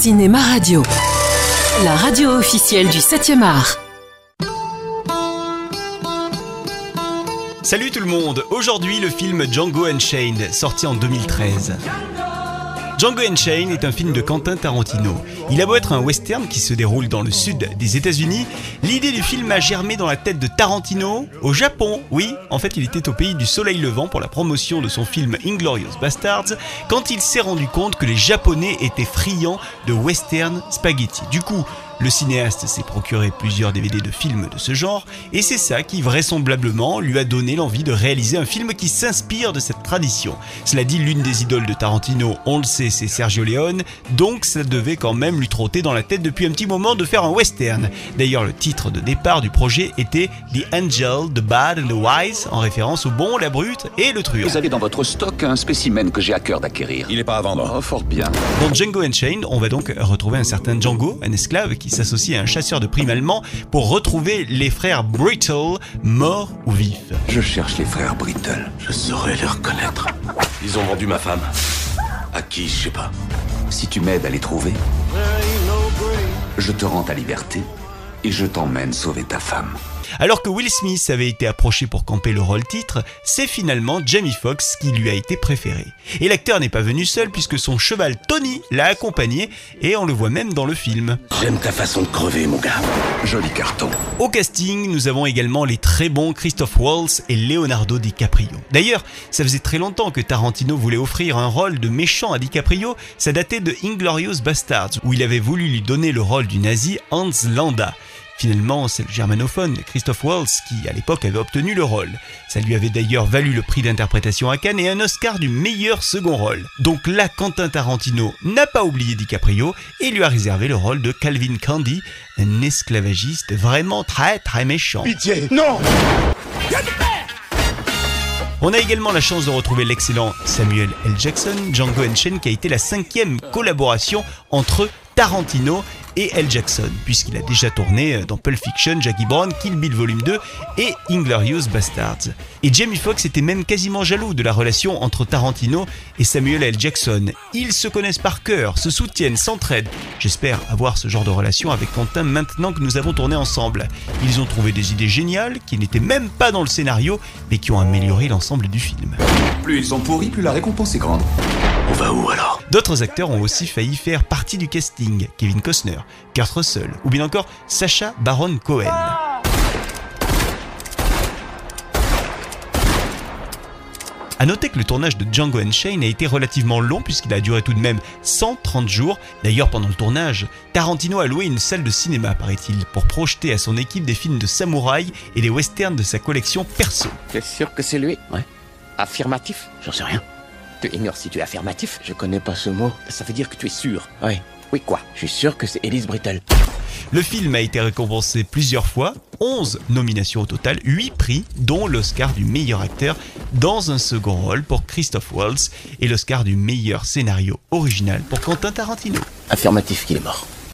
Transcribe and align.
Cinéma 0.00 0.38
Radio, 0.40 0.84
la 1.82 1.96
radio 1.96 2.30
officielle 2.30 2.88
du 2.88 2.98
7e 2.98 3.42
art. 3.42 3.80
Salut 7.62 7.90
tout 7.90 7.98
le 7.98 8.06
monde, 8.06 8.44
aujourd'hui 8.50 9.00
le 9.00 9.08
film 9.08 9.44
Django 9.50 9.86
Unchained, 9.86 10.54
sorti 10.54 10.86
en 10.86 10.94
2013. 10.94 11.78
Django 11.82 12.27
Unchained 13.00 13.70
est 13.70 13.84
un 13.84 13.92
film 13.92 14.12
de 14.12 14.20
Quentin 14.20 14.56
Tarantino. 14.56 15.14
Il 15.50 15.62
a 15.62 15.66
beau 15.66 15.76
être 15.76 15.92
un 15.92 16.00
western 16.00 16.48
qui 16.48 16.58
se 16.58 16.74
déroule 16.74 17.08
dans 17.08 17.22
le 17.22 17.30
sud 17.30 17.70
des 17.78 17.96
États-Unis, 17.96 18.44
l'idée 18.82 19.12
du 19.12 19.22
film 19.22 19.52
a 19.52 19.60
germé 19.60 19.96
dans 19.96 20.06
la 20.06 20.16
tête 20.16 20.40
de 20.40 20.48
Tarantino 20.48 21.26
au 21.42 21.52
Japon. 21.52 22.00
Oui, 22.10 22.34
en 22.50 22.58
fait, 22.58 22.76
il 22.76 22.82
était 22.84 23.08
au 23.08 23.12
pays 23.12 23.36
du 23.36 23.46
soleil 23.46 23.78
levant 23.78 24.08
pour 24.08 24.20
la 24.20 24.26
promotion 24.26 24.82
de 24.82 24.88
son 24.88 25.04
film 25.04 25.36
Inglorious 25.46 25.98
Bastards 26.00 26.56
quand 26.88 27.10
il 27.10 27.20
s'est 27.20 27.40
rendu 27.40 27.68
compte 27.68 27.94
que 27.94 28.04
les 28.04 28.16
Japonais 28.16 28.76
étaient 28.80 29.04
friands 29.04 29.60
de 29.86 29.92
western 29.92 30.60
spaghetti. 30.70 31.22
Du 31.30 31.40
coup, 31.40 31.64
le 32.00 32.10
cinéaste 32.10 32.66
s'est 32.66 32.82
procuré 32.82 33.32
plusieurs 33.36 33.72
DVD 33.72 34.00
de 34.00 34.10
films 34.10 34.48
de 34.52 34.58
ce 34.58 34.74
genre, 34.74 35.04
et 35.32 35.42
c'est 35.42 35.58
ça 35.58 35.82
qui 35.82 36.02
vraisemblablement 36.02 37.00
lui 37.00 37.18
a 37.18 37.24
donné 37.24 37.56
l'envie 37.56 37.82
de 37.82 37.92
réaliser 37.92 38.36
un 38.36 38.44
film 38.44 38.74
qui 38.74 38.88
s'inspire 38.88 39.52
de 39.52 39.60
cette 39.60 39.82
tradition. 39.82 40.36
Cela 40.64 40.84
dit, 40.84 40.98
l'une 40.98 41.22
des 41.22 41.42
idoles 41.42 41.66
de 41.66 41.74
Tarantino, 41.74 42.36
on 42.46 42.58
le 42.58 42.64
sait, 42.64 42.90
c'est 42.90 43.08
Sergio 43.08 43.44
Leone, 43.44 43.82
donc 44.10 44.44
ça 44.44 44.62
devait 44.62 44.96
quand 44.96 45.14
même 45.14 45.40
lui 45.40 45.48
trotter 45.48 45.82
dans 45.82 45.92
la 45.92 46.02
tête 46.02 46.22
depuis 46.22 46.46
un 46.46 46.50
petit 46.50 46.66
moment 46.66 46.94
de 46.94 47.04
faire 47.04 47.24
un 47.24 47.30
western. 47.30 47.90
D'ailleurs, 48.16 48.44
le 48.44 48.52
titre 48.52 48.90
de 48.90 49.00
départ 49.00 49.40
du 49.40 49.50
projet 49.50 49.92
était 49.98 50.30
The 50.54 50.72
Angel, 50.72 51.32
The 51.34 51.40
Bad 51.40 51.80
and 51.80 51.88
the 51.88 51.92
Wise, 51.92 52.48
en 52.50 52.60
référence 52.60 53.06
au 53.06 53.10
bon, 53.10 53.38
la 53.38 53.50
brute 53.50 53.86
et 53.98 54.12
le 54.12 54.22
truand. 54.22 54.46
Vous 54.46 54.56
avez 54.56 54.68
dans 54.68 54.78
votre 54.78 55.02
stock 55.02 55.42
un 55.42 55.56
spécimen 55.56 56.10
que 56.10 56.20
j'ai 56.20 56.34
à 56.34 56.40
cœur 56.40 56.60
d'acquérir. 56.60 57.06
Il 57.10 57.18
est 57.18 57.24
pas 57.24 57.38
à 57.38 57.42
vendre. 57.42 57.74
Oh, 57.76 57.80
fort 57.80 58.04
bien. 58.04 58.30
Dans 58.60 58.72
Django 58.72 59.00
Unchained, 59.00 59.44
on 59.48 59.58
va 59.58 59.68
donc 59.68 59.92
retrouver 59.98 60.38
un 60.38 60.44
certain 60.44 60.80
Django, 60.80 61.18
un 61.22 61.32
esclave 61.32 61.74
qui 61.76 61.87
s'associe 61.90 62.38
à 62.38 62.42
un 62.42 62.46
chasseur 62.46 62.80
de 62.80 62.86
primes 62.86 63.10
allemand 63.10 63.42
pour 63.70 63.88
retrouver 63.88 64.44
les 64.44 64.70
frères 64.70 65.04
Brittle, 65.04 65.78
morts 66.02 66.52
ou 66.66 66.72
vifs. 66.72 67.12
Je 67.28 67.40
cherche 67.40 67.78
les 67.78 67.84
frères 67.84 68.14
Brittle. 68.14 68.70
Je 68.78 68.92
saurais 68.92 69.36
les 69.36 69.46
reconnaître. 69.46 70.06
Ils 70.62 70.78
ont 70.78 70.84
vendu 70.84 71.06
ma 71.06 71.18
femme. 71.18 71.40
À 72.32 72.42
qui, 72.42 72.68
je 72.68 72.84
sais 72.84 72.90
pas. 72.90 73.10
Si 73.70 73.86
tu 73.86 74.00
m'aides 74.00 74.24
à 74.24 74.30
les 74.30 74.38
trouver, 74.38 74.72
je 76.58 76.72
te 76.72 76.84
rends 76.84 77.02
ta 77.02 77.14
liberté 77.14 77.62
et 78.24 78.32
je 78.32 78.46
t'emmène 78.46 78.92
sauver 78.92 79.24
ta 79.24 79.38
femme. 79.38 79.76
Alors 80.18 80.42
que 80.42 80.48
Will 80.48 80.70
Smith 80.70 81.10
avait 81.10 81.28
été 81.28 81.46
approché 81.46 81.86
pour 81.86 82.04
camper 82.04 82.32
le 82.32 82.40
rôle 82.40 82.64
titre, 82.64 83.04
c'est 83.24 83.46
finalement 83.46 84.00
Jamie 84.04 84.32
Foxx 84.32 84.76
qui 84.80 84.90
lui 84.90 85.10
a 85.10 85.12
été 85.12 85.36
préféré. 85.36 85.84
Et 86.20 86.28
l'acteur 86.28 86.60
n'est 86.60 86.68
pas 86.68 86.80
venu 86.80 87.04
seul 87.04 87.30
puisque 87.30 87.58
son 87.58 87.78
cheval 87.78 88.16
Tony 88.26 88.62
l'a 88.70 88.86
accompagné 88.86 89.50
et 89.82 89.96
on 89.96 90.06
le 90.06 90.12
voit 90.12 90.30
même 90.30 90.54
dans 90.54 90.64
le 90.64 90.74
film. 90.74 91.18
J'aime 91.40 91.58
ta 91.58 91.72
façon 91.72 92.02
de 92.02 92.06
crever, 92.06 92.46
mon 92.46 92.58
gars. 92.58 92.80
Joli 93.24 93.50
carton. 93.50 93.90
Au 94.18 94.28
casting, 94.28 94.90
nous 94.90 95.08
avons 95.08 95.26
également 95.26 95.64
les 95.64 95.76
très 95.76 96.08
bons 96.08 96.32
Christophe 96.32 96.78
Waltz 96.78 97.22
et 97.28 97.36
Leonardo 97.36 97.98
DiCaprio. 97.98 98.48
D'ailleurs, 98.72 99.04
ça 99.30 99.44
faisait 99.44 99.58
très 99.58 99.78
longtemps 99.78 100.10
que 100.10 100.20
Tarantino 100.20 100.76
voulait 100.76 100.96
offrir 100.96 101.36
un 101.36 101.46
rôle 101.46 101.78
de 101.78 101.88
méchant 101.88 102.32
à 102.32 102.38
DiCaprio, 102.38 102.96
ça 103.18 103.32
datait 103.32 103.60
de 103.60 103.74
Inglorious 103.84 104.40
Bastards, 104.42 104.90
où 105.04 105.12
il 105.12 105.22
avait 105.22 105.38
voulu 105.38 105.68
lui 105.68 105.82
donner 105.82 106.12
le 106.12 106.22
rôle 106.22 106.46
du 106.46 106.58
nazi 106.58 106.98
Hans 107.10 107.30
Landa. 107.54 107.94
Finalement, 108.38 108.86
c'est 108.86 109.02
le 109.02 109.12
germanophone 109.12 109.76
Christophe 109.78 110.22
Waltz 110.22 110.60
qui, 110.68 110.88
à 110.88 110.92
l'époque, 110.92 111.24
avait 111.24 111.40
obtenu 111.40 111.74
le 111.74 111.82
rôle. 111.82 112.10
Ça 112.48 112.60
lui 112.60 112.76
avait 112.76 112.88
d'ailleurs 112.88 113.26
valu 113.26 113.52
le 113.52 113.62
prix 113.62 113.82
d'interprétation 113.82 114.48
à 114.48 114.56
Cannes 114.56 114.78
et 114.78 114.88
un 114.88 115.00
Oscar 115.00 115.40
du 115.40 115.48
meilleur 115.48 116.04
second 116.04 116.36
rôle. 116.36 116.64
Donc 116.78 117.08
là, 117.08 117.28
Quentin 117.28 117.68
Tarantino 117.68 118.32
n'a 118.44 118.68
pas 118.68 118.84
oublié 118.84 119.16
DiCaprio 119.16 119.74
et 119.98 120.10
lui 120.10 120.22
a 120.22 120.28
réservé 120.28 120.68
le 120.68 120.76
rôle 120.76 121.02
de 121.02 121.10
Calvin 121.10 121.56
Candy, 121.60 122.00
un 122.38 122.62
esclavagiste 122.62 123.52
vraiment 123.54 124.04
très 124.04 124.38
très 124.38 124.64
méchant. 124.64 125.02
Pitié, 125.02 125.48
non 125.50 125.80
On 128.60 128.72
a 128.72 128.78
également 128.78 129.10
la 129.10 129.20
chance 129.20 129.46
de 129.46 129.50
retrouver 129.50 129.84
l'excellent 129.84 130.32
Samuel 130.44 130.90
L. 131.06 131.12
Jackson, 131.18 131.56
Django 131.72 132.02
Unchained, 132.02 132.40
qui 132.40 132.50
a 132.50 132.52
été 132.52 132.68
la 132.68 132.78
cinquième 132.78 133.40
collaboration 133.52 134.24
entre 134.52 134.88
Tarantino 135.16 135.82
et 136.18 136.30
L. 136.34 136.50
Jackson, 136.50 136.90
puisqu'il 137.04 137.36
a 137.36 137.42
déjà 137.42 137.70
tourné 137.70 138.24
dans 138.26 138.36
Pulp 138.36 138.58
Fiction, 138.58 139.00
Jackie 139.00 139.24
Brown, 139.24 139.52
Kill 139.62 139.76
Bill 139.76 139.94
Volume 139.94 140.20
2 140.22 140.38
et 140.76 140.92
Inglorious 141.10 141.68
Bastards. 141.72 142.34
Et 142.64 142.74
Jamie 142.74 142.96
Foxx 142.96 143.24
était 143.24 143.40
même 143.40 143.64
quasiment 143.64 144.02
jaloux 144.02 144.34
de 144.34 144.42
la 144.42 144.52
relation 144.52 145.00
entre 145.00 145.24
Tarantino 145.24 145.86
et 146.18 146.24
Samuel 146.24 146.64
L. 146.64 146.74
Jackson. 146.76 147.26
Ils 147.54 147.72
se 147.72 147.86
connaissent 147.86 148.18
par 148.18 148.42
cœur, 148.42 148.78
se 148.78 148.90
soutiennent, 148.90 149.36
s'entraident. 149.36 149.88
J'espère 150.18 150.58
avoir 150.68 150.98
ce 150.98 151.06
genre 151.06 151.22
de 151.22 151.30
relation 151.30 151.70
avec 151.70 151.92
Quentin 151.92 152.24
maintenant 152.24 152.72
que 152.72 152.80
nous 152.80 152.96
avons 152.96 153.12
tourné 153.12 153.36
ensemble. 153.36 153.86
Ils 154.24 154.40
ont 154.40 154.46
trouvé 154.46 154.72
des 154.72 154.90
idées 154.90 155.08
géniales 155.08 155.60
qui 155.66 155.78
n'étaient 155.78 156.00
même 156.00 156.30
pas 156.30 156.50
dans 156.50 156.62
le 156.62 156.66
scénario, 156.66 157.20
mais 157.48 157.58
qui 157.58 157.70
ont 157.70 157.78
amélioré 157.78 158.26
l'ensemble 158.26 158.66
du 158.66 158.80
film. 158.80 159.16
Plus 159.62 159.78
ils 159.78 159.86
sont 159.86 160.00
pourris, 160.00 160.30
plus 160.30 160.42
la 160.42 160.50
récompense 160.50 160.96
est 160.96 160.98
grande. 160.98 161.22
On 161.90 161.94
va 161.94 162.12
où 162.12 162.28
alors? 162.28 162.60
D'autres 162.70 163.02
acteurs 163.02 163.30
ont 163.30 163.40
aussi 163.40 163.66
failli 163.66 163.96
faire 163.96 164.24
partie 164.24 164.58
du 164.58 164.68
casting, 164.68 165.28
Kevin 165.38 165.62
Costner, 165.62 165.98
Kurt 166.34 166.50
Russell 166.50 166.90
ou 167.04 167.10
bien 167.10 167.24
encore 167.24 167.46
Sacha 167.66 168.14
Baron 168.20 168.58
Cohen. 168.58 168.92
A 174.40 174.46
noter 174.46 174.68
que 174.68 174.78
le 174.78 174.84
tournage 174.84 175.16
de 175.16 175.26
Django 175.32 175.58
Unchained 175.58 176.04
a 176.04 176.06
été 176.06 176.24
relativement 176.28 176.78
long 176.78 177.02
puisqu'il 177.02 177.34
a 177.34 177.40
duré 177.40 177.60
tout 177.60 177.74
de 177.74 177.80
même 177.80 177.98
130 178.22 178.88
jours. 178.88 179.18
D'ailleurs, 179.42 179.68
pendant 179.68 179.88
le 179.88 179.94
tournage, 179.94 180.46
Tarantino 180.72 181.18
a 181.18 181.26
loué 181.26 181.46
une 181.46 181.58
salle 181.58 181.82
de 181.82 181.90
cinéma, 181.90 182.36
paraît-il, 182.36 182.84
pour 182.86 183.04
projeter 183.06 183.52
à 183.52 183.58
son 183.58 183.76
équipe 183.76 184.04
des 184.04 184.14
films 184.14 184.38
de 184.38 184.46
samouraï 184.46 185.12
et 185.34 185.40
des 185.40 185.50
westerns 185.50 185.96
de 185.96 186.04
sa 186.04 186.20
collection 186.20 186.62
perso. 186.62 187.08
T'es 187.32 187.40
sûr 187.40 187.74
que 187.74 187.82
c'est 187.82 187.98
lui? 187.98 188.16
Ouais. 188.30 188.44
Affirmatif? 188.96 189.68
J'en 189.84 189.90
sais 189.90 190.04
rien. 190.04 190.22
Tu 190.80 190.88
ignores 190.94 191.16
si 191.16 191.30
tu 191.30 191.40
es 191.40 191.42
affirmatif? 191.42 191.98
Je 192.04 192.12
connais 192.12 192.38
pas 192.38 192.54
ce 192.54 192.70
mot. 192.70 192.92
Ça 193.08 193.24
veut 193.24 193.34
dire 193.34 193.48
que 193.48 193.56
tu 193.56 193.66
es 193.66 193.70
sûr. 193.70 194.08
Oui. 194.22 194.40
Oui, 194.72 194.80
quoi? 194.84 195.00
Je 195.14 195.20
suis 195.20 195.28
sûr 195.28 195.56
que 195.56 195.66
c'est 195.66 195.80
Elise 195.82 196.06
Brittle. 196.06 196.40
Le 197.10 197.22
film 197.22 197.54
a 197.54 197.60
été 197.60 197.80
récompensé 197.80 198.44
plusieurs 198.44 198.86
fois, 198.86 199.14
11 199.40 199.80
nominations 199.88 200.42
au 200.42 200.46
total, 200.46 200.78
8 200.84 201.14
prix, 201.14 201.44
dont 201.56 201.86
l'Oscar 201.86 202.34
du 202.34 202.44
meilleur 202.44 202.82
acteur 202.82 203.16
dans 203.54 203.90
un 203.90 203.98
second 203.98 204.34
rôle 204.34 204.62
pour 204.62 204.84
Christophe 204.84 205.32
Waltz 205.32 205.70
et 206.00 206.08
l'Oscar 206.08 206.44
du 206.44 206.56
meilleur 206.56 207.06
scénario 207.06 207.58
original 207.70 208.20
pour 208.28 208.40
Quentin 208.40 208.72
Tarantino. 208.72 209.20
Affirmatif 209.48 210.04
qu'il 210.04 210.18
est 210.18 210.24
mort. 210.24 210.46